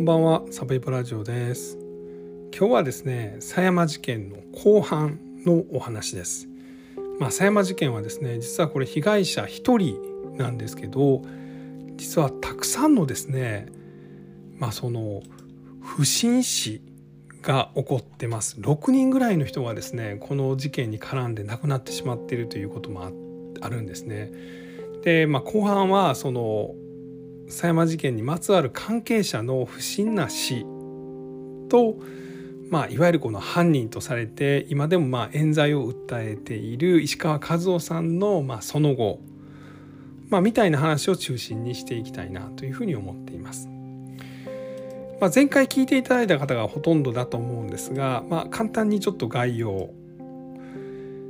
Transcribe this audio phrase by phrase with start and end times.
[0.00, 1.76] こんばんはサブイボラジオです。
[2.58, 6.48] 今日はですね狭山事件の後半のお話です。
[7.18, 11.20] まあ狭山事件はですね実はこれ被害者1人なんですけど
[11.96, 13.66] 実はたくさんのですね
[14.56, 15.20] まあその
[15.82, 16.80] 不審死
[17.42, 18.58] が起こってます。
[18.58, 23.12] 6人ぐらいの人がですねこの事件に絡んで亡くなってしまっているということも
[23.60, 24.32] あるんですね。
[25.04, 26.74] で、まあ、後半はその
[27.50, 30.64] 狭山事件にまつわる関係者の不審な死
[31.68, 31.96] と、
[32.70, 39.20] まあ、いわゆるこの犯人とされて今でもまあ冤罪を訴えている石川和夫さんのまあその後、
[40.28, 43.68] まあ、みたいな話を中心にしていきたいなというふうに思っています。
[45.20, 49.90] まあ、前回聞いていただいた方がほとんどだと思うんですが、まあ、簡単にちょっと概要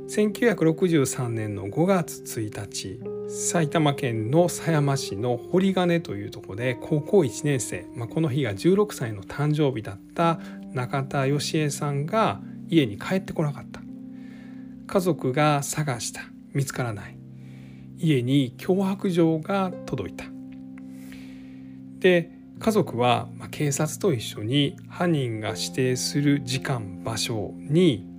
[0.07, 2.99] 1963年の5月1日
[3.31, 10.39] 埼玉県の狭山市の堀金というところで高校1年生、まあ、この日が16歳の誕生日だった
[10.73, 13.79] 中田義恵さんが家に帰ってこなかった。
[14.87, 16.23] 家族が探した。
[16.53, 17.17] 見つからない。
[17.97, 20.25] 家に脅迫状が届いた。
[21.99, 28.11] で家族は警察と一緒に犯人が指定する時間場所に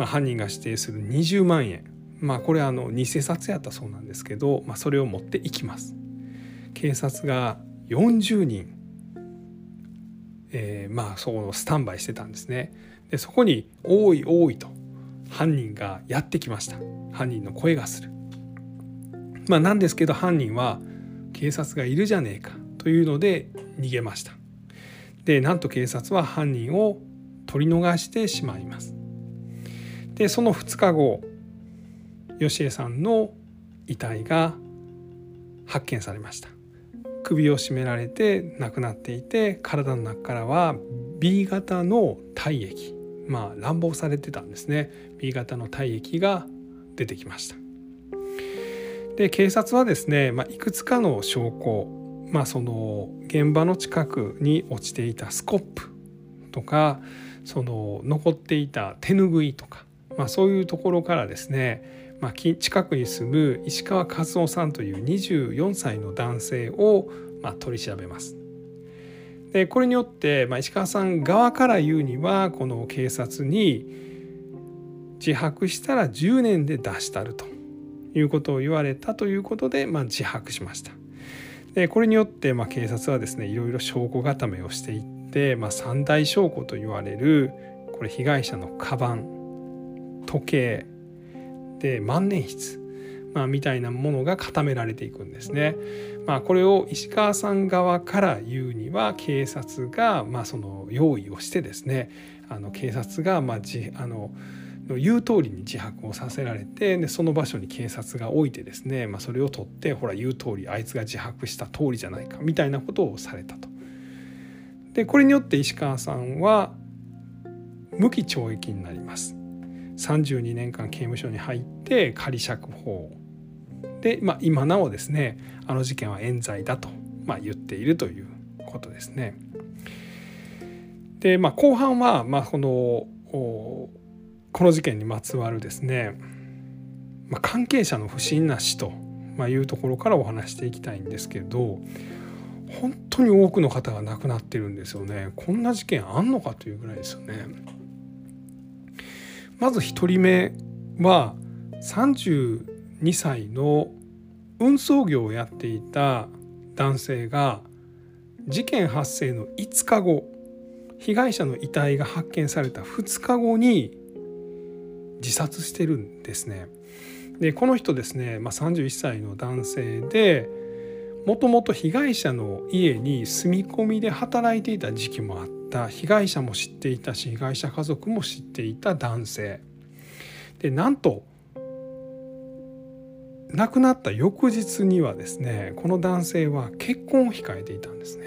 [0.00, 1.84] まあ、犯人が指定する20万円
[2.20, 5.94] まあこれはあの偽札やったそうなんですけど、まあ、それを持っていきます。
[6.74, 8.74] 警察が40人、
[10.52, 12.72] えー、まあそのスタンバイしてたんですね。
[13.08, 14.68] でそこに「多い多い」と
[15.28, 16.76] 犯人がやってきました。
[17.12, 18.10] 犯人の声がする。
[19.48, 20.80] まあなんですけど犯人は
[21.32, 23.48] 警察がいるじゃねえかというので
[23.78, 24.32] 逃げました。
[25.24, 26.98] でなんと警察は犯人を
[27.46, 28.94] 取り逃してしまいます。
[30.14, 31.22] でその2日後
[32.40, 33.34] 吉江さんの
[33.86, 34.54] 遺体が
[35.66, 36.48] 発見されました。
[37.22, 40.74] 首を絞められて亡くなっていて体の中からは
[41.18, 42.94] B 型の体液
[43.28, 44.90] まあ乱暴されてたんですね。
[45.18, 46.46] B 型の体液が
[46.96, 47.56] 出てきました。
[49.16, 51.86] で警察はですね、まあ、いくつかの証拠
[52.32, 55.90] まあその現場の近くに落ちていたスコップ
[56.52, 57.00] とか
[57.44, 59.84] その残っていた手ぬぐいとか
[60.20, 67.10] まあ、そういうところからですね、まあ、近くに住む石川和夫さんという24歳の男性を
[67.42, 68.36] まあ取り調べます。
[69.52, 73.84] でこれによって、まあ、石川さん側から言うにはこの警察に
[75.18, 77.46] 自白したら10年で出したると
[78.14, 80.92] いうことを言われたということで、まあ、自白しました。
[81.74, 87.50] でこれによって、まあ、警察はですねいろいろ証拠固めをしていって、まあ、三大証拠と言われる
[87.92, 90.86] これ被害者のカバン時計
[91.80, 92.78] で万年筆、
[93.34, 95.76] まあ、みたいなものが固められていくんですね。
[96.26, 102.10] まあ、これを石川さん側から言うには警察がまあその用意をしてですね
[102.48, 104.30] あの警察がまあじあの
[104.88, 113.68] 言う通りに自白をさせられてでその場所に警察が置いてですね、まあ、それを取ってほら言う通りあいつが自白した通りじゃないかみたいなことをされたと。
[114.92, 116.72] でこれによって石川さんは
[117.96, 119.39] 無期懲役になります。
[120.00, 123.10] 32年間刑務所に入って仮釈放
[124.00, 126.88] で、まあ、今なおですねあの事件は冤罪だと、
[127.26, 128.26] まあ、言っているという
[128.66, 129.34] ことですね。
[131.18, 133.06] で、まあ、後半は、まあ、この
[134.52, 136.18] この事件にまつわるですね、
[137.28, 138.92] まあ、関係者の不審な死と、
[139.36, 141.78] まあ、いうところからお話していきたいんですけど
[142.80, 147.34] 本当に多くの方が亡くなってるんですよねこんな事件あんのかというぐらいですよね。
[149.60, 150.52] まず1人目
[150.98, 151.34] は
[151.82, 153.92] 32歳の
[154.58, 156.28] 運送業をやっていた
[156.74, 157.60] 男性が
[158.48, 160.24] 事件発生の5日後
[160.98, 163.96] 被害者の遺体が発見された2日後に
[165.22, 166.66] 自殺してるんですね。
[167.38, 170.48] でこの人ですね、まあ、31歳の男性で
[171.26, 179.60] もともと被害者の家に住み込みで働いていた時期もあってた被害者も知っていたし被害者家族も知っていた男性
[180.58, 181.22] でなんと
[183.52, 188.26] 亡くなった翌日にはですねこの男性は結婚を控えていたんですね。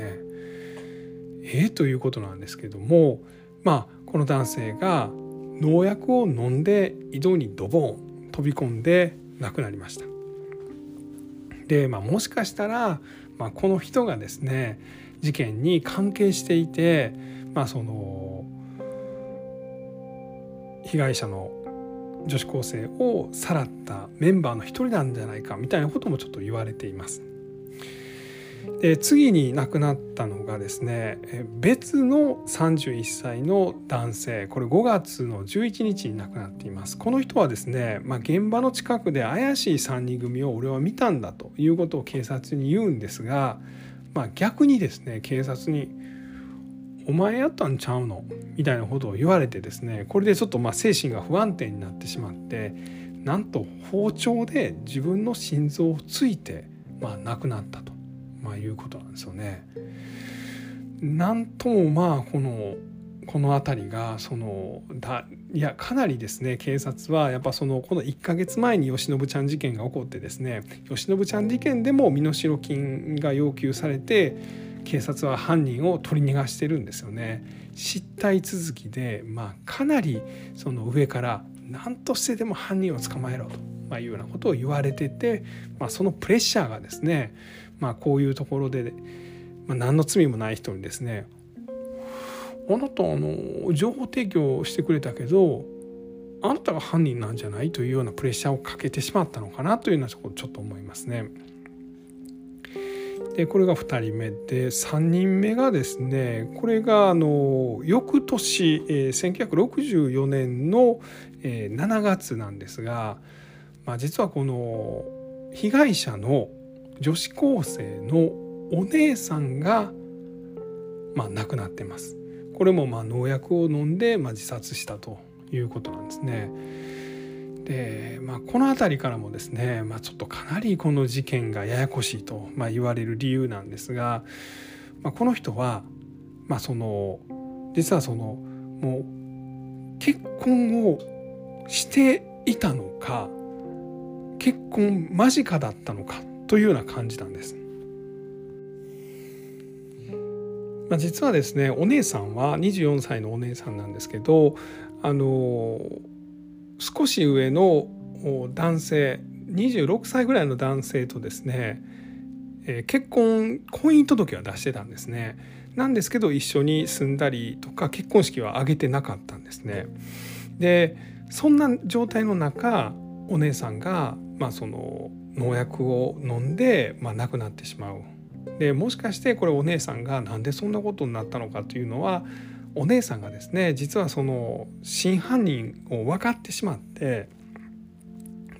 [1.46, 3.20] えー、ということなんですけども
[3.64, 10.06] まあこの男性が農薬を飲んで井戸にドボン飛び込んで亡くなりました。
[11.68, 13.00] で、まあ、もしかしたら、
[13.38, 14.80] まあ、この人がですね
[15.24, 17.14] 事件に関係していて、
[17.54, 18.44] まあ、その
[20.86, 21.50] 被害者の
[22.28, 27.22] 女子高生をさらったメンバーの一人なんじゃないかみたいなこともちょっと言われています。
[28.82, 31.18] で次に亡くなったのがですね
[31.60, 43.58] 別の31歳の男性これ5月の11日に亡くなっていますこの人はですね、まあ、現場の近くで怪しい3人組を俺は見たんだということを警察に言うんですが、
[44.14, 45.90] まあ、逆にですね警察に
[47.08, 48.24] 「お前やったんちゃうの?」
[48.56, 52.74] みたいなことを言われてですねこれでちょっとまあ精神が不安定になってしまって
[53.24, 56.66] なんと包丁で自分の心臓をついて、
[57.00, 57.94] まあ、亡くなったと。
[58.44, 59.64] まあ、いうことなんですよね。
[61.02, 62.76] なんともまあこの
[63.26, 74.36] この辺りがそのだいやかなりですね警察はやっぱそのこの1ヶ月前に吉信ちゃん事件が起こってですね吉信ちゃん事件でも身代金が要求されて
[74.84, 77.62] 警察は犯人を取り逃がしてるんですよね。
[77.76, 80.22] 失態続きで、まあ、かなり
[80.56, 83.58] その上から何としてでも犯人を捕まえろと、
[83.90, 85.44] まあ、いうようなことを言われてて、
[85.80, 87.34] まあ、そのプレッシャーがですね
[87.84, 88.94] まあ、こういうところで、
[89.68, 91.28] まあ、何の罪もない人にですね
[92.70, 95.66] あなたあの情報提供してくれたけど
[96.42, 101.30] あなたが犯人なんじゃないというようなプレッシャーをかけてしまったのかなというようなところちょっと思いますね。
[103.36, 111.00] でこれが2人目で3人目がですねこれがあの翌年、えー、1964年の、
[111.42, 113.18] えー、7月なんですが、
[113.86, 115.04] まあ、実はこの
[115.54, 116.50] 被害者の
[117.00, 118.18] 女子高生の
[118.72, 119.92] お姉さんが、
[121.16, 122.23] まあ、亡くなってます。
[122.56, 125.20] これもまあ農薬を飲んで、ま、自殺したと
[125.52, 126.50] いうことなんですね。
[127.66, 134.24] で、まあ、この辺りからもですね、まあ、ちょっとかなりこの事件がややこしいと、ま、言われる理由なんですが、
[135.02, 135.84] まあ、この人は、
[136.48, 137.20] まあ、その
[137.74, 138.38] 実はその
[138.82, 141.00] もう結婚を
[141.68, 143.30] していたのか
[144.40, 147.63] 結婚間近だったのかというような感じなんです。
[150.94, 154.56] まあ、実はですねお姉さんは24歳のお姉さんなんですけど
[155.02, 155.82] あの
[156.78, 157.88] 少し上の
[158.54, 161.82] 男性26歳ぐらいの男性とですね、
[162.68, 165.36] えー、結婚婚姻届は出してたんですね。
[165.76, 169.88] なんですけど一緒に住んだりとか結婚式は挙げてなかったんですね。
[170.60, 170.96] で
[171.32, 172.94] そんな状態の中
[173.30, 178.13] お姉さんが、まあ、その農薬を飲んで、まあ、亡くなってしまう。
[178.60, 182.24] でもしかしてこれお姉さんが何でそんなことになったのかというのは
[182.76, 187.30] お姉さんがですね実はその真犯人を分かってしまって、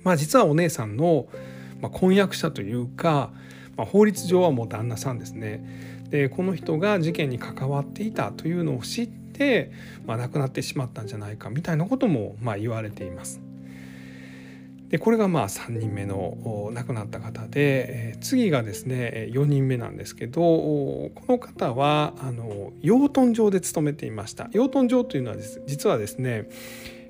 [0.02, 1.26] まあ、実はお姉さんの
[1.92, 3.32] 婚約者というか、
[3.76, 6.04] まあ、法律上はもう旦那さんですね。
[6.10, 9.72] でこの人が事件に関わっていたというのを知って、
[10.06, 13.40] まあ、亡くなってしまったんじゃないかみたいなこともまあ言われています。
[14.94, 25.36] でこれがまあ3人目の亡くなった方で、次がですね4人目なんですけどこの方はあの養豚場で勤めていました養豚場というのは
[25.66, 26.48] 実はですね、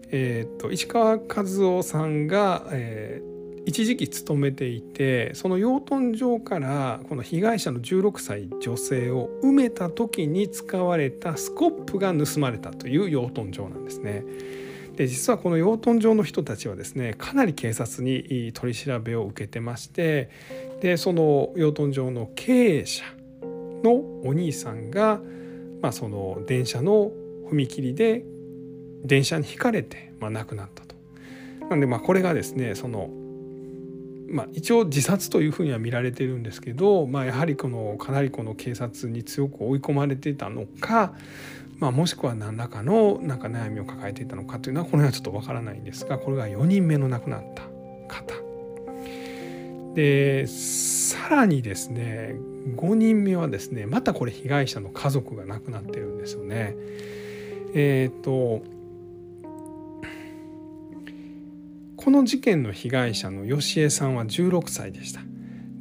[0.09, 14.25] えーと、石川和夫さんが、えー、一時期勤めていてその養豚場からこの被害者の16歳女性を埋めた時に使われたスコップが盗まれたという養豚場なんですね。
[14.97, 20.31] で実はこの養豚場の人たちはですねかなり警察に取り調べを受けてまして
[20.81, 23.05] でその養豚場の経営者
[23.43, 23.93] の
[24.25, 25.21] お兄さんが、
[25.83, 27.11] まあ、その電車の
[27.51, 28.25] 踏切で
[29.05, 30.95] 電車にひかれて、まあ、亡くなったと。
[31.69, 33.11] なんでまあこれがですねその
[34.27, 41.15] まあ、一応自殺というふうには見られてるんですけど、まあ、やはりこのかなりこの警察に強く追い込まれてたのか、
[41.79, 47.63] まあ、もしくは何らかのなんか悩みを抱えていたのかというのはこの辺はちょっとわからないんですがこれが4人目の亡くなった
[48.09, 48.35] 方
[49.95, 52.37] でさらにですね
[52.77, 56.75] 5人目はですねまたこれ被害者の家族が亡くなってるんですよね。
[57.75, 58.63] えっ、ー、と
[61.97, 65.21] この事件の被害者の吉江さんは16歳でした。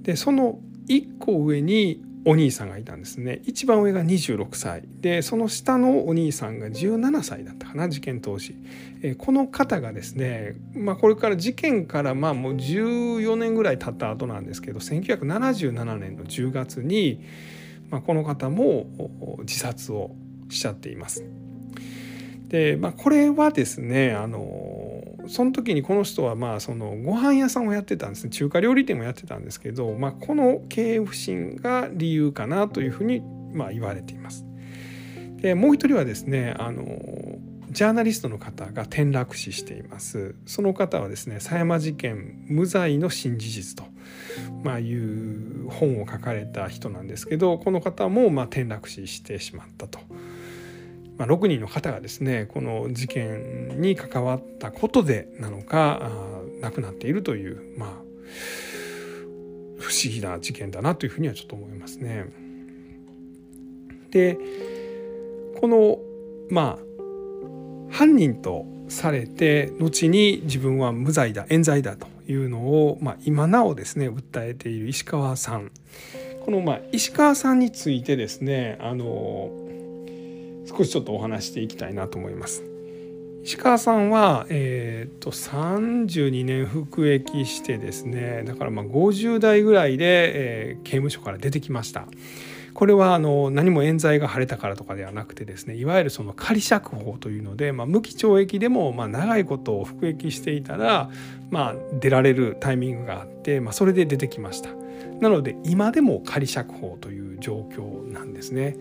[0.04, 3.42] でその1個上にお兄さんがいたんですね。
[3.44, 4.84] 一番上が26歳。
[5.02, 8.56] でその下のお兄さんが17歳だったかな事件当時、
[9.02, 17.22] えこの方がですね、まあ、これから事件からまあもう14年ぐらい経った後なんですけど1977年の10月に、
[17.90, 18.86] まあ、この方も
[19.40, 20.12] 自殺を
[20.50, 21.26] しちゃっています。
[22.48, 24.83] で、まあ、これはですねあの
[25.28, 33.22] その時にこの人はまあそのご飯屋さんをやってたんですね中華料理店もやってたんですけど、まあ、この経営不振が理由かなというふうに
[33.54, 34.46] まあ言われています。
[35.38, 36.86] でもう一人はですねあの
[37.70, 43.90] ジャーナリストの方が転落死していますその方はですね狭山事件無罪の新事実と、
[44.64, 50.00] まあ、いう本を書かれた人なんですけどこの方もま転落死してしまったと。
[51.18, 56.12] まあ、6人の方がですねこの事件に関わったことでなのか
[56.62, 57.90] 亡くなっているという、まあ、
[59.80, 62.26] 不思議な事件だなというふうにはちょっと思いますね。
[64.12, 64.38] で
[65.60, 66.00] この
[66.50, 66.94] まあ
[67.92, 75.72] 犯人とされて後に自分は無罪だ冤罪だというのを、まあ、今なおですね訴えている石川さん
[76.46, 79.52] このまあ石川さんについてですねあの
[80.76, 82.64] 少しちょっとお話していきたいなと思います。
[83.44, 90.06] 石川さんは、えーと、と32年服役してですねだからまあ50代ぐらいで、
[90.70, 92.08] えー、刑務所から出てきました。
[92.74, 101.10] これはあの何も冤罪が晴れたからとかではなくてですねいわゆるその仮釈放というので、まあ、無期懲役でもまあ長いことを服役していたら、
[101.52, 104.70] まあ、出られるタイミングがあって、まあ、それで出てきました
[105.22, 108.76] なので今でも仮釈放という状況なんですね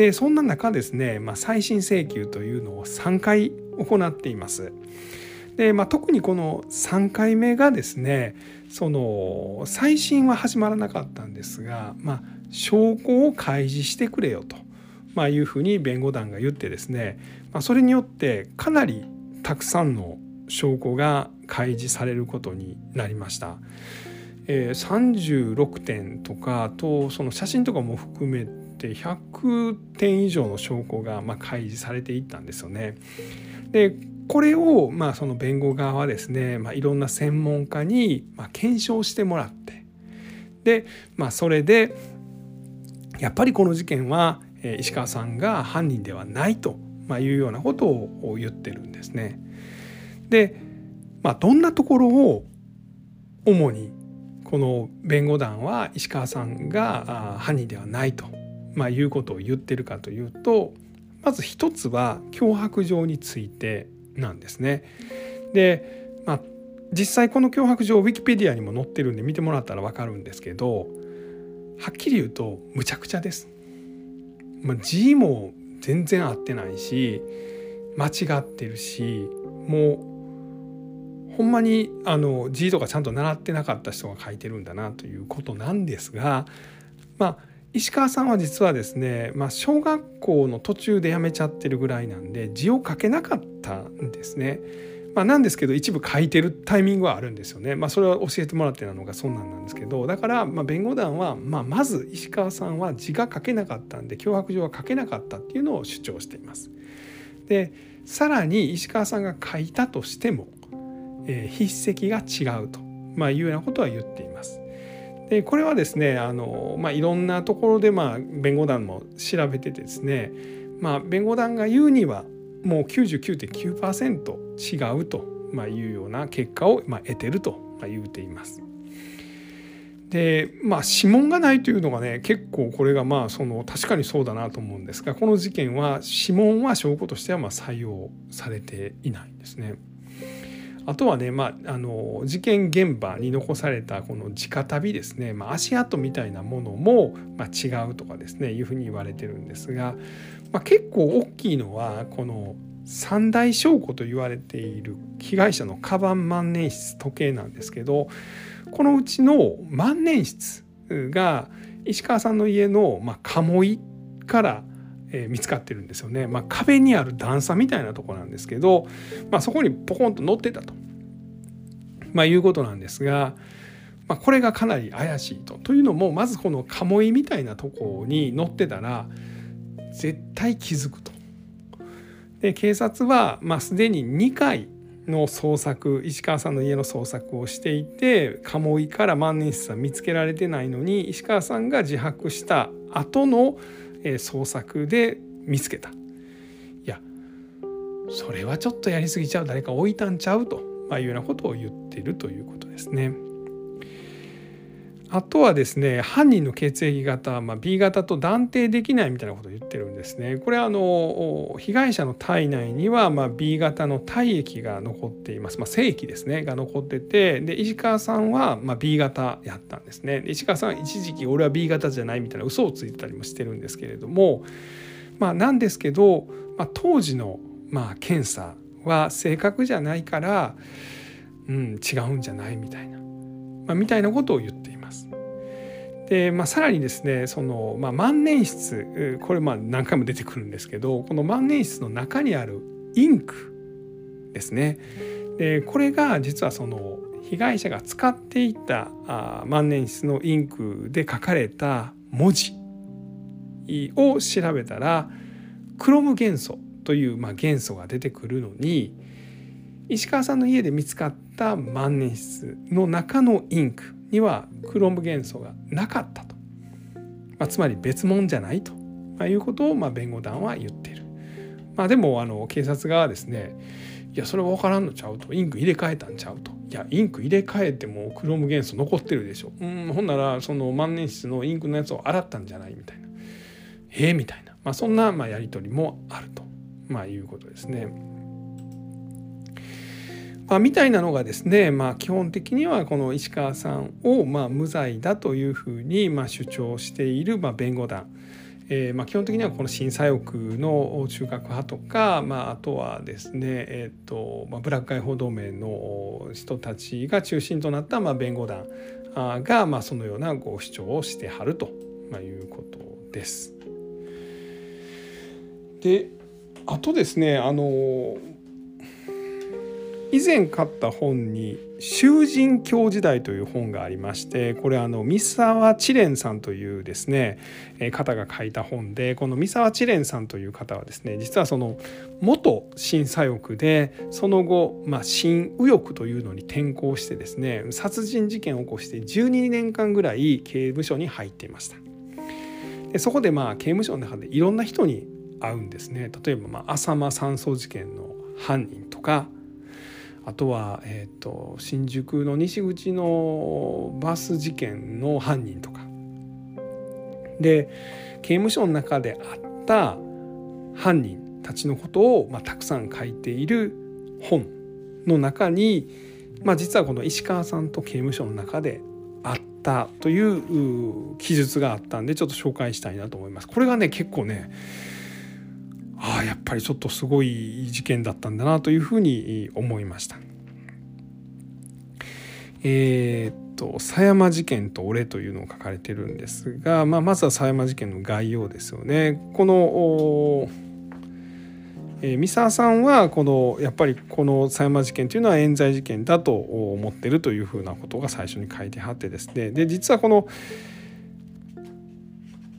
[0.00, 4.72] でそんな中ですね、まあ、再審請求というのを3回行っています
[5.58, 8.34] で、まあ、特にこの3回目がですね
[8.70, 14.56] その再審は始まらなかったんですが、まあ、証拠を開示してくれよと、
[15.12, 17.18] まあ、いうふうに弁護団が言ってですね、
[17.52, 19.04] まあ、それによってかなり
[19.42, 20.16] たくさんの
[20.48, 23.58] 証拠が開示されることになりました。
[24.46, 32.94] えー、36点とかとその写真とかも含めて100点以上の証拠がま開示されていったんですよね。
[33.70, 33.94] で
[34.26, 39.84] これをまあその弁護側はですね、まあ、いろんな専門家にま検証してもらって
[40.62, 41.94] で、まあ、それで
[43.18, 44.40] やっぱりこの事件は
[44.78, 46.78] 石川さんが犯人ではないと
[47.20, 49.40] いうようなことを言ってるんですね。
[50.28, 50.60] で、
[51.22, 52.44] まあ、どんなところを
[53.44, 53.90] 主に
[54.44, 58.26] この弁護団は石川さんが犯人ではないと、
[58.74, 60.72] まあ、いうことを言ってるかというと
[61.22, 64.84] まず一つは脅迫状についてなんですね。
[65.52, 66.40] で、まあ、
[66.92, 70.88] 実際この脅迫状ウィキペディアにも載ってるんで見てもらったら分かるんですけど
[71.78, 73.48] はっきり言うとむちゃくちゃです。
[74.62, 77.22] まあ、字も全然合ってないし
[77.96, 79.26] 間違ってるし
[79.66, 80.06] も
[81.32, 86.44] うほんまにあの字とかちゃんと習ってなかった人が書いてるんだなということなんですが
[87.18, 94.60] まあ石川さんは実はですね、まあ、小学校の途中で辞めちゃってるぐらいなんで字を書けなかったんですね。
[95.14, 97.74] まあ、なんですけど一部書いてるタイミングはあるんですよね。
[97.74, 106.70] まあ、それは教えてもらってなのがそんなんなんですけどだからまあ弁護団はまあまず石川さんは字が書けなかったんで脅迫状は書けなかったっていうのを主張しています。
[107.46, 107.72] で
[108.04, 110.48] さらに石川さんが書いたとしても、
[111.26, 112.80] えー、筆跡が違うと、
[113.16, 114.59] まあ、いうようなことは言っています。
[115.30, 120.32] でこれはですねあの、まあ、いろんなところでまあ弁護団も調べててですね、
[120.80, 122.24] まあ、弁護団が言うには
[122.64, 128.60] もう99.9%違うとまいうような結果をま得てるとま言うています。
[130.08, 139.76] でまあ指紋がないというのがね結構これがまあその確かにそうだなと思うんですがこの事件は指紋は証拠としてはま採用されていないんですね。
[140.90, 149.94] あとはね、まあ、あの事件現場に残されたこの直旅ですね、まあ、足跡みたいなものも、ま、違うとかですねいうふうに言われてるんですが、
[150.50, 158.08] まあ、結構大きいのはこの三大証拠と言われている被害者のカバン万年筆時計なんですけど
[158.72, 161.48] このうちの万年筆が
[161.84, 163.80] 石川さんの家の、まあ、鴨居
[164.26, 164.64] から
[165.12, 168.86] えー、見つかってるんですよね、まあ、壁にある段差みたいなとこなんですけど、
[169.30, 170.74] まあ、そこにポコンと乗ってたと、
[172.12, 173.34] まあ、いうことなんですが、
[174.08, 175.54] まあ、これがかなり怪しいと。
[175.54, 179.06] というのもまずこの鴨居みたいなとこに乗ってたら
[179.92, 181.12] 絶対気づくと。
[182.40, 184.68] で警察は、まあ、すでに2回
[185.06, 193.56] の捜索石川さんの家の捜索をしていて鴨居から万年筆は見つけられてないのに石川さんが自白した後の
[194.04, 195.92] え創作で見つけたい
[196.84, 197.00] や
[198.10, 203.12] それはちょっとやりすぎちゃう誰か置いたんちゃうと、まあ、いうようなことを言ってるということですね。
[205.12, 210.36] あとはですね犯人の血液型、まあ、B 型と断定できないみたいなことを言ってるんですね。
[210.36, 220.20] これはあの被害者の体内には、ま、B 型の体液が残っています、まあ、精液ですねが残っててで石川さんは、ま、B 型やったんですね。
[220.20, 224.44] で石川さんは一時期俺は B 型じゃないみたいな嘘をついてたりもしてるんですけれども、
[225.18, 230.54] まあ、なんですけど、まあ、当時のま検査は正確じゃないから、
[231.48, 232.98] うん、違うんじゃないみたいな、
[233.66, 234.69] ま、みたいなことを言って。
[236.10, 242.60] で、まあ、さらにですねその、まあ、万年筆これまあ何回も出てくるんですけどこの万年筆の中にある
[242.94, 244.78] インクですね。
[245.38, 252.54] でこれが実はその被害者が使っていたあ万年筆のインクで書かれた文字
[253.94, 255.08] を調べたら
[255.78, 258.92] クロム元素という、まあ、元素が出てくるのに
[259.88, 266.34] 石川さんの家で見つかった万年筆の中のインクにはクロム元素がなかったと、
[267.38, 271.04] まあ、つまり別物じゃないと、まあ、いうことをま弁護団は言っている。
[271.76, 273.54] まあ、でもあの警察側はですね
[274.12, 275.32] いやそれは分からんのちゃうと。
[275.32, 276.50] インク入れ替えたんちゃうと。
[276.68, 279.52] いやインク入れ替えてもクローム元素残ってるでしょ。
[279.60, 282.74] うんほんならその万年筆のインクのやつを洗ったんじゃない？
[282.74, 283.08] みたいな。
[283.92, 286.44] ええー、みたいな、まあ、そんなまやり取りもあると、
[286.88, 287.86] ま、いうことですね。
[290.50, 298.10] まあ、みたいなのがですね、まあ、基本的にはこの石川さんをまあ無罪だというふうにまあ主張しているまあ弁護団、
[298.68, 308.66] えー、まあ基本的にはこの新左翼の中核派とか、まあ、あとはですね、えーとまあ、ブラック解放同盟の人たちが中心となったまあ弁護団
[309.44, 311.66] がまあそのようなご主張をしてはると
[312.20, 312.80] いうこと
[313.12, 313.54] です。
[315.80, 316.10] で
[316.66, 318.16] あとですねあの
[320.12, 327.38] 以前買った本に「囚人教時代」という本がありましてこれあの三沢知蓮さんというですね
[327.92, 331.78] 方が書いた本でこの三沢知蓮さんという方はですね実はその
[332.20, 341.76] 元新左翼でその後、まあ、新右翼というのに転向してですね殺人事件を起こして12年間ぐらい刑務所に入っていました。
[342.92, 345.06] でそこでまあ刑務所の中でいろんな人に
[345.40, 349.26] 会うんですね例えばまあ浅間山荘事件の犯人とか
[350.30, 355.80] あとは、えーと、新宿の西口のバス事件の犯人とか
[357.40, 357.68] で
[358.22, 359.96] 刑務所の中であった
[360.76, 363.74] 犯人たちのことを、まあ、たくさん書いている
[364.22, 364.46] 本
[365.04, 365.88] の中に、
[366.44, 368.80] まあ、実はこの石川さんと刑務所の中で
[369.24, 373.48] あったという記述があったんでちょっと紹介したいなと思います。
[373.48, 374.52] これがね結構ね
[376.02, 380.16] ああやっぱりちょっとすごい事件だったんだなというふうに思いました。
[382.62, 389.20] えー、っと狭山事件と俺というのを書かれてるんですが、まあ、まずは狭山事件の概要ですよね。
[389.34, 390.48] この
[392.02, 400.26] えー、三沢さんはこのやっぱりこの狭山事件というのは冤罪事件だと思ってるというふうなことが最初に書いてはってですねで実はこの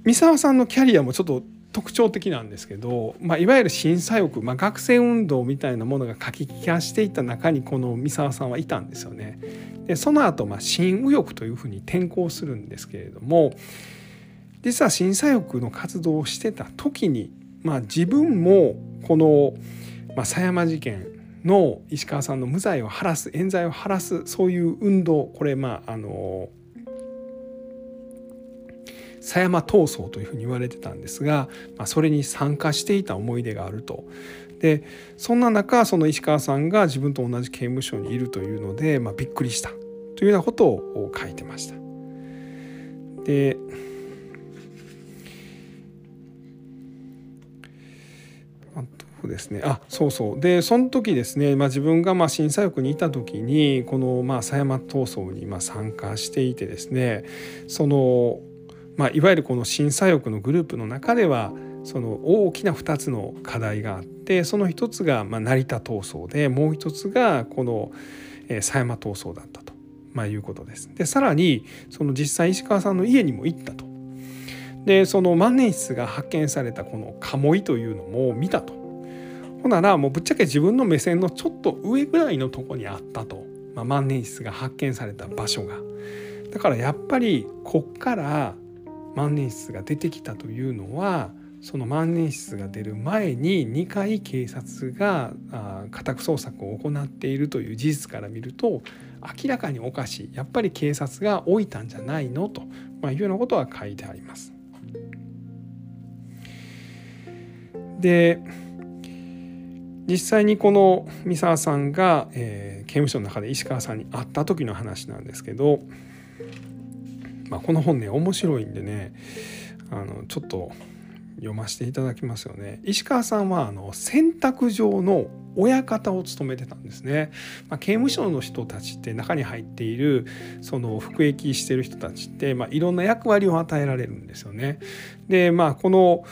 [0.03, 1.41] 三沢さんのキャリアもちょっと
[1.71, 9.39] 特徴的なんですけど、まあ、いわゆる新左翼、まあ、学生運動みたいなものが書き利かしていた中にこの三沢さんはいたんですよね。
[9.87, 13.53] でその後、まあ新右翼というふうに転向するんですけれども
[14.61, 17.31] 実は新左翼の活動をしてた時に、
[17.63, 18.75] まあ、自分も
[19.07, 19.53] この、
[20.15, 21.07] まあ、狭山事件
[21.43, 26.49] の石川さんの無罪を晴らす冤罪を晴らすそういう運動これまああの
[29.21, 34.03] 狭山闘争というふうに言われてたんですが、まあ、それに参加していた思い出があると。
[34.59, 34.83] で
[35.17, 39.69] そんな中その石川さんが自分と同じ刑務所にいるというので、まあ、びっくりした
[40.15, 41.75] というようなことを書いてました。
[43.23, 43.57] で
[49.27, 57.23] ですねあそうそうでその時ですね、まあ、自分がまあ審査翼にいた時にこのまあ狭山闘争にまあ参加していてですね
[57.67, 58.39] その
[59.01, 61.51] まあ、いわゆるこの審査翼のグループの中では
[61.83, 67.91] その大きな2つの課題があってその一つがま成田闘争でもう一つがこの
[68.47, 69.73] 狭山闘争だったと、
[70.13, 70.93] まあ、いうことです。
[70.93, 73.85] でさらにその実際石川さんの家にも行ったと。
[74.85, 78.73] でその万年筆が発見されたこの鴨居というのも見たと。
[79.63, 85.77] ほならもうぶっちゃけ自分の目線のちょっと上ぐらいのとこにあったと、まあ、万年筆が発見された場所が。
[86.51, 88.55] だからやっぱりこっから
[89.15, 95.31] 万年筆が出てきたというのはその万年筆が出る前に2回警察が
[95.91, 98.81] 家宅捜索を行っているという事実から見ると
[99.43, 102.63] 明らかにおかしいやっぱり警察が置いたんじゃないのと、
[103.01, 104.53] まあ、いうようなことは書いてあります。
[107.99, 108.39] で
[110.07, 115.79] 実際にこの三沢さんが、えー、刑務所の中で石川さんに会った時の話なんですけど
[117.51, 119.13] まあ、この本ね面白いんでね
[119.91, 120.71] あのちょっと
[121.41, 122.81] 読ませていただきますよね。
[122.83, 125.25] 石川さんはあの洗濯場の
[125.55, 127.31] 親方を務めてたんですね、
[127.67, 130.25] まあ、刑務所の人たちって中に入っている
[130.61, 134.79] その服役してる人たちって、まあ、いろんな役割を与えられるんですよね。
[135.27, 136.23] でまあこの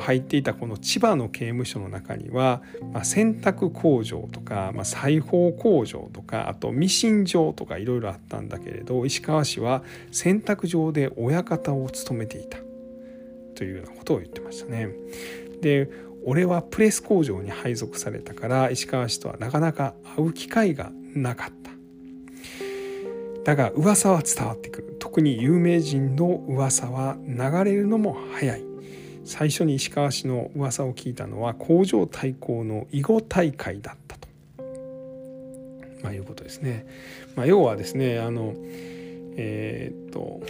[0.00, 12.71] 入っていたこの千葉の刑務所の中には、まあ、洗濯工場とか、まあ、裁縫工場とかあとミシン場とかいろいろあったんだけれど石川氏は洗濯場で親方を務めていた。
[13.54, 14.88] というようなことを言ってましたね。
[15.60, 15.88] で
[16.24, 21.70] 俺はプレス工場に配属されたから石川氏とはなかなか会う機会がなかった。
[23.44, 24.96] だが噂は伝わってくる。
[25.00, 28.72] 特に有名人の噂は流れるのも早い。
[29.24, 34.28] 最初に石川氏の噂を聞いたのは工場対抗の囲碁大会だったと、
[36.02, 36.86] まあ、いうことですね、
[37.36, 38.54] まあ、要はですねあの
[39.36, 40.40] えー、っと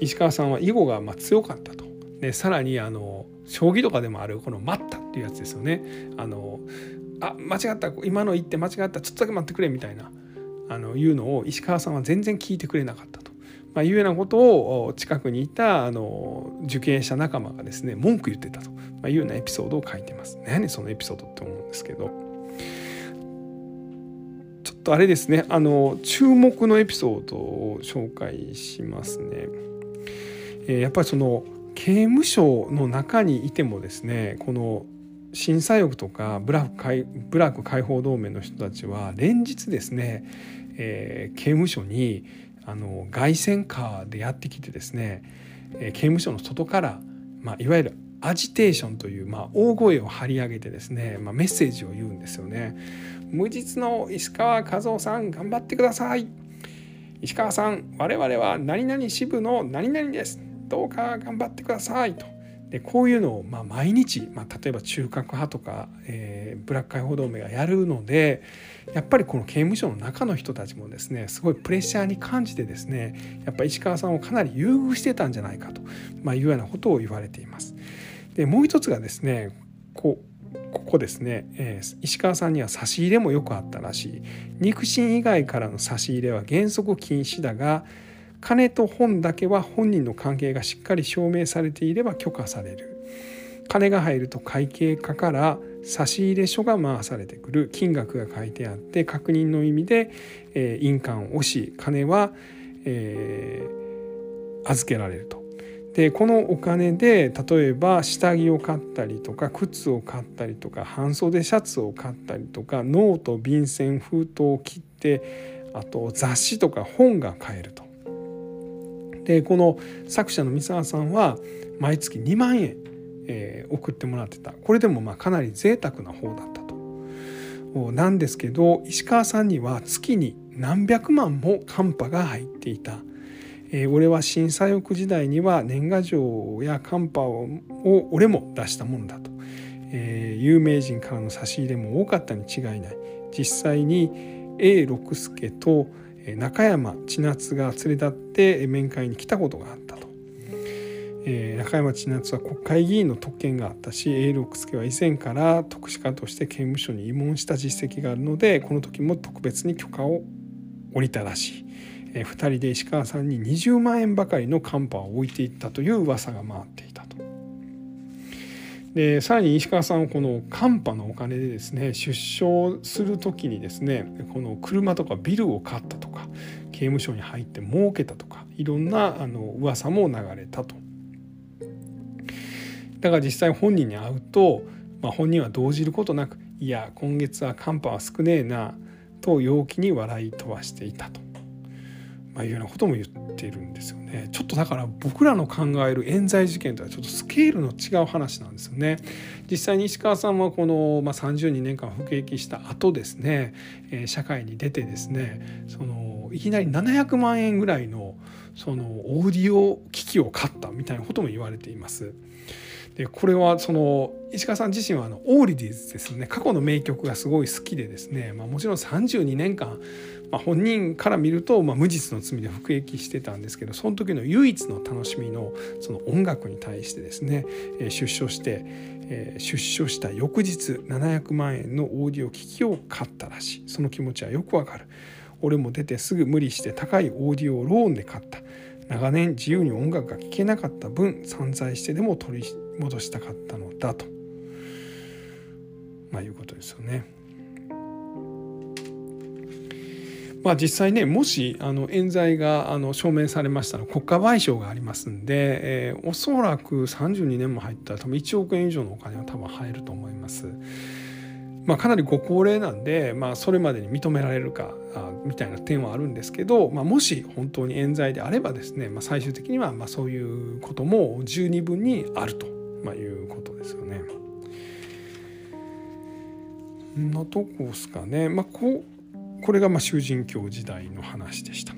[0.00, 1.91] 石川さんは囲碁がま強かったと。
[2.22, 5.82] でさらにあの将棋とかでもあるこの「待った」っていうやつですよね。
[6.16, 6.60] あの
[7.20, 10.10] あ間違った今の言って間違ったちょっとだけ待ってくれみたいな
[10.68, 13.32] あのいうのを石川さんは全然聞いてくれなかったと、
[13.74, 20.38] まあ、いうようなことを近くにいたあの受刑者仲間がですね文句言ってたと、まあ、いうようなエピソードを書いてます。
[20.46, 22.10] 何そのエピソードって思うんですけど。
[24.62, 29.48] ちょっとあれですねあの注目のエピソードを紹介しますね。
[30.68, 31.42] えー、やっぱりその
[31.74, 34.86] 刑務所の中にいてもですねこの
[35.32, 40.24] 審査欲とかブラックブラック解放同盟の人たちは連日ですね、
[40.76, 42.24] えー、刑務所に
[42.64, 45.22] あの凱旋カーでやってきてですね、
[45.78, 47.00] えー、刑務所の外から、
[47.40, 52.76] まあ、いわゆるアジテーションという、まあ、大声を張り上げてですね、まあ、メッセージを言うんですよね。
[53.30, 56.28] 無実の石川和夫さん頑張ってください。
[57.20, 60.51] 石川さん我々は何々支部の何々です。
[60.72, 62.24] どうか頑張ってくださいと。
[62.70, 68.42] でこういうのをま毎日、まあ、例えば中核派とか、えー、ブラック解放同盟がやるので
[68.94, 75.82] やっぱりこの刑務所の中の人たちもですねすごいプレッシャーに感じてですねやっぱ石川さんをかなり優遇してたんじゃないかと、
[76.22, 77.74] まあ、いうようなことを言われています。
[78.32, 79.50] でもう一つがですね
[79.92, 80.18] こ
[80.72, 84.22] ここですね、えー、石川さんには差し入れもよくあったらしい
[84.60, 87.84] 肉親以外からの差し入れは原則禁止だが
[88.42, 92.92] 金と本だけは本人の関係がしっかり証明されていれば許可される
[93.68, 100.10] 金が入ると会計課から差し入れ書が回されてくる金額が書いてあって確認の意味で、
[100.54, 102.32] えー、印鑑を押し金は、
[102.84, 105.40] えー、預けられると。
[105.94, 117.91] でこのお金で例えば下着を買ったりとか靴を買ったりとか半袖シャツを買ったりとかノート便箋封筒を切ってあと雑誌とか本が買えると。
[119.24, 121.38] でこの作者の三沢さんは
[121.78, 122.76] 毎月2万円、
[123.26, 126.72] えー、送ってもらってたこれでもまあかなり贅沢な方だったと。
[127.92, 132.98] なんですけど石川さんには月に何百万もカンパが入っていた。
[133.74, 137.48] えー、俺は震災翌時代には年賀状やカンパを
[138.10, 139.30] 俺も出したものだと、
[139.90, 142.96] えー、有名人からの差し入れも多かったに違いない
[143.36, 144.10] 実際に
[144.58, 145.86] A 六輔と
[146.36, 150.08] 中山千夏が連れ立って面会に来たことがあったと、
[151.24, 160.22] えー、中山千夏は国会議員の特権があったし永六輔は以前から特殊課として刑務所に慰問した実績があるのでこの時も特別に許可を
[160.92, 161.64] 下りたらしい、
[162.14, 167.31] えー、2人で石川さんに20万円ばかりのカンパを置いていったという噂が回っていたと。
[168.94, 176.28] でさらに石川さんはこのカンパのお金でですね出生する時にですねこの車とかビルを買ったとか
[176.72, 180.76] 刑務所に入って儲けたとかいろんなあの噂も流れたと。
[183.00, 184.62] だから実際本人に会うと、
[185.00, 188.76] まあ、本人は動じることなく「いや今月はカンパは少ねえな」
[189.20, 191.31] と陽気に笑い飛ばしていたと。
[192.34, 194.28] まあ、いうようなことも言っているんですよね。
[194.32, 198.96] ちょっとだから僕らの考える冤罪事件とはちょっとスケールの違う話なんですよね。
[199.50, 203.54] 実際に石川さんはこの、まあ、32年間服役した後ですね、
[203.90, 208.14] えー、社会に出てですねそのいきなり700万円ぐらいの
[208.54, 212.14] そのオーディオ機器を買ったみたいなことも言われています。
[212.96, 219.78] でこれはその石川さん自身はあのオーリディーズですね過去の名曲がすごい好きでですね、まあ、もちろん32年間
[220.32, 227.44] まあ、本人から見ると、まあ、無実の罪で服役してたんですけどその時の唯一の楽しみのその音楽に対してですね、
[227.78, 233.64] えー、出所して、えー、出所した翌日700万円のオーディオ機器を買ったらしい。
[233.66, 234.86] その気持ちはよくわかる。
[235.42, 238.38] 俺も出てすぐ無理して高いオーディオをローンで買った。
[238.88, 244.06] 長年自由に音楽が聴けなかった分散財してでも取り戻したかったのだと、
[246.10, 247.21] まあ、いうことですよね。
[250.42, 260.52] まあ、実際ねもしあの冤罪があの証明されましたら国家賠償がありますんで、えー、おそらく32年も入ったら多分1億円以上のお金は多分入ると思います。
[261.64, 264.74] まあ、かなりご高齢なんで、まあ、それまでに認められるか
[265.24, 270.20] みたいな点はあるんですけど、まあ、もし本当に冤罪であればですね、まあ、最終的にはまあそうい
[270.56, 272.48] うことも十二分にあると、
[272.82, 274.00] まあ、いうことですよね。
[276.96, 278.84] のとこですかね、まあ、こ
[279.42, 281.74] これがまあ囚人教時代の話でした。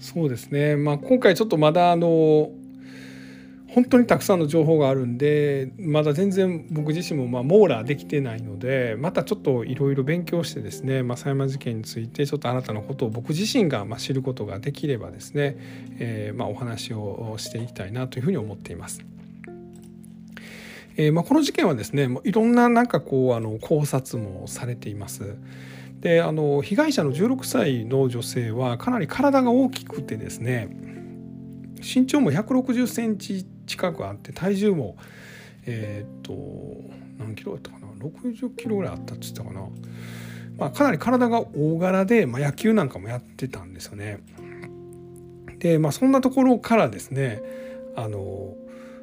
[0.00, 2.50] そうですね、まあ、今回ちょっとまだあの
[3.68, 15.56] 本当にたくさんの情報があるんでまだ全然僕自身もまあ網羅できてないのでまたちょっといろいろ勉強してですね狭山事件についてちょっとあなたのことを僕自身がまあ知ることができればですね、
[16.00, 19.04] えー、まあお話をしていきたいなというふうに思っています。
[21.00, 25.34] えー、まあこの事件はですねもういろんななんかこうあの考察もされています。
[26.00, 30.68] であの被害者の16歳の女性はかなり体が大きくてですね
[31.78, 34.96] 身長も160センチ近くあって体重も
[35.66, 36.34] えっ、と
[37.18, 39.66] 何キロだったかな60キロぐらいあったって言ったかな、
[40.58, 44.20] まあ、かなり体が大柄で、まあ、野球なんかもやってたんですよね。
[45.58, 47.42] でまあそんなところからですね
[47.96, 48.54] あの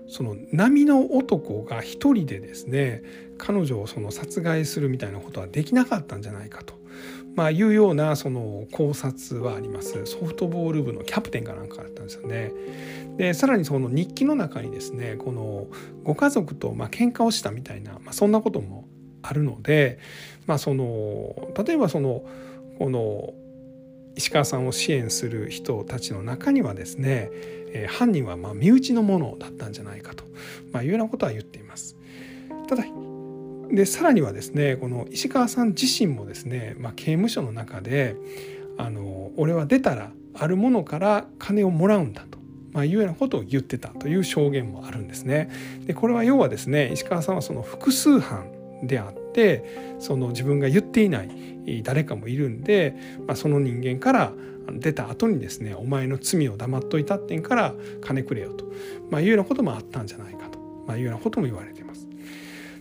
[0.07, 3.03] その波の男が一人でですね
[3.37, 6.75] 彼女をその殺害するみたいなことはできなかったんじゃないかと。
[7.35, 12.51] まあ、いうようなその考察はありますソフトボール部のキャプテンかなんかだったんですよね。
[13.17, 15.67] でさらにその日記の中にですねこの
[16.03, 18.87] ご家族とまあ喧嘩をしたみたいな、まあ、そんなことも
[19.21, 19.99] あるので、
[20.47, 22.23] まあ、その例えばその
[22.79, 23.35] この
[24.17, 27.29] 石川さんを支援する人たちの中にはですね、
[27.77, 30.23] えー、犯人はまあ身内のものだったんじゃないかと、
[30.71, 31.95] まあ、いうようなことは言っています。
[32.67, 32.83] ただ
[33.69, 38.15] でさらにはですねこの石川さん自身もですね、まあ、刑務所の中で
[38.77, 42.37] あの俺は出たらあるものから金をもらうんだと。
[42.73, 45.49] まあ、いうようなことを言ってたという証言もあるんですね。
[45.87, 48.51] でこれは要はですね石川さんはその複数犯
[48.83, 54.31] であってその自分が言っていない誰かもいるんで、まあ、その人間から
[54.71, 58.65] 出た後にですねお前の罪を黙っといたってんから金くれよと、
[59.09, 62.07] まあ、いうようなこともあったんじゃないかと、まあ、いうようなことも言われています。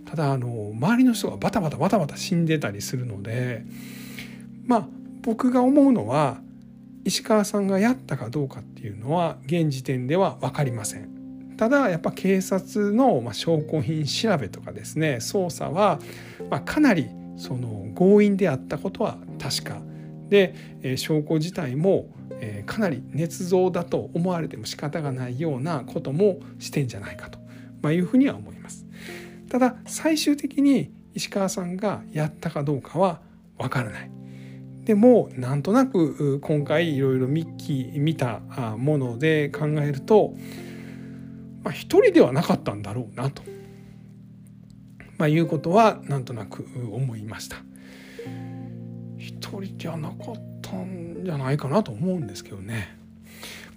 [0.04, 3.64] ただあの周りの人がバタバタバタバタ死んでたりするので
[4.64, 4.88] まあ
[5.22, 6.38] 僕が思うのは
[7.04, 11.16] 石川さんがやったかどうかっていうのは現時点では分かりません。
[11.56, 15.98] ただやっぱ警察の証拠品調べとかですね捜査は
[16.64, 19.95] かなりその強引であったことは確かで
[20.28, 22.08] で証拠自体も
[22.66, 27.30] かなり捏造だと思われても仕方がないようなこともしてんじゃないか
[27.82, 28.86] というふうには思います。
[29.48, 33.20] ただ最終的に石川さんがやったかどうかは
[33.56, 34.10] わからない。
[34.84, 37.46] でもなんとなく今回いろいろ見
[37.94, 38.40] 見た
[38.76, 40.34] もので考えると、
[41.64, 43.42] まあ、一人ではなかったんだろうなと、
[45.18, 47.56] まあ、いうことはなんとなく思いました。
[49.18, 52.96] 一人じゃなかったんじゃないかなと思うんですけどね。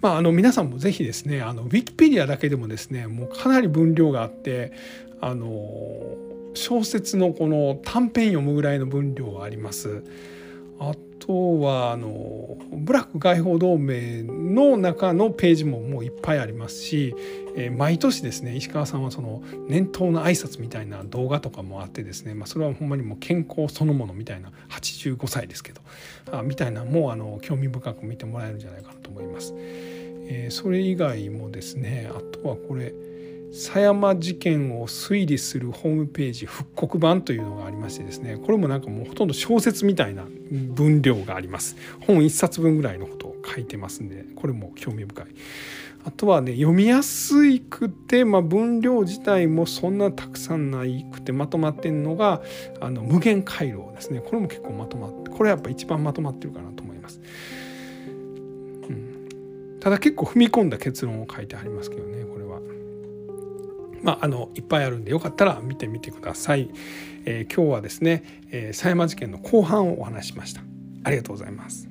[0.00, 4.72] まあ、あの皆さんもぜひですねあのウィキペディアだけでもですねもうかなり分量があって
[5.20, 6.16] あの
[6.54, 10.02] 小説のこの短編読むぐらいの分量はあります。
[10.78, 10.92] あ
[11.30, 17.14] とはあのブラック外報同盟の中のページももういっぱいありますし、
[17.54, 25.80] えー、毎年ですね石川さんはその年頭の挨拶みたいな動画とかもあってですね、まあ、それはほんまにもう健康そのものみたいな85歳ですけど
[26.32, 29.54] あみたいなもうあの興味深く見てもらえるんじゃないかなと思います。
[29.56, 32.92] えー、それ以外もですねあとはこれ
[33.52, 41.76] 狭山事件を推理するホームページ復刻版というのがありましてですねこれもなんかもうほとんど小説みたいな分量があります。
[42.06, 45.26] 本1冊分ぐらいのことを書いてますんでこれも興味深い。
[46.04, 52.40] あとはね読みやすくて、まあ、分量自体もそんなたくさんないくてまとまってんのが
[52.80, 54.20] あの無限回路ですね。
[54.20, 57.20] これも結構まとまってこれやっぱ一番まとまってるかなと思います、
[58.88, 62.29] うん、ただ結構踏み込んだ結論を書いてありますけどね。
[64.02, 66.70] まあ、あのいっぱいあるんでよかったら見てみてください。
[67.24, 70.62] えー、今日はですね、えー、狭山事件の後半をお話ししました。
[71.04, 71.88] ありがとうございます。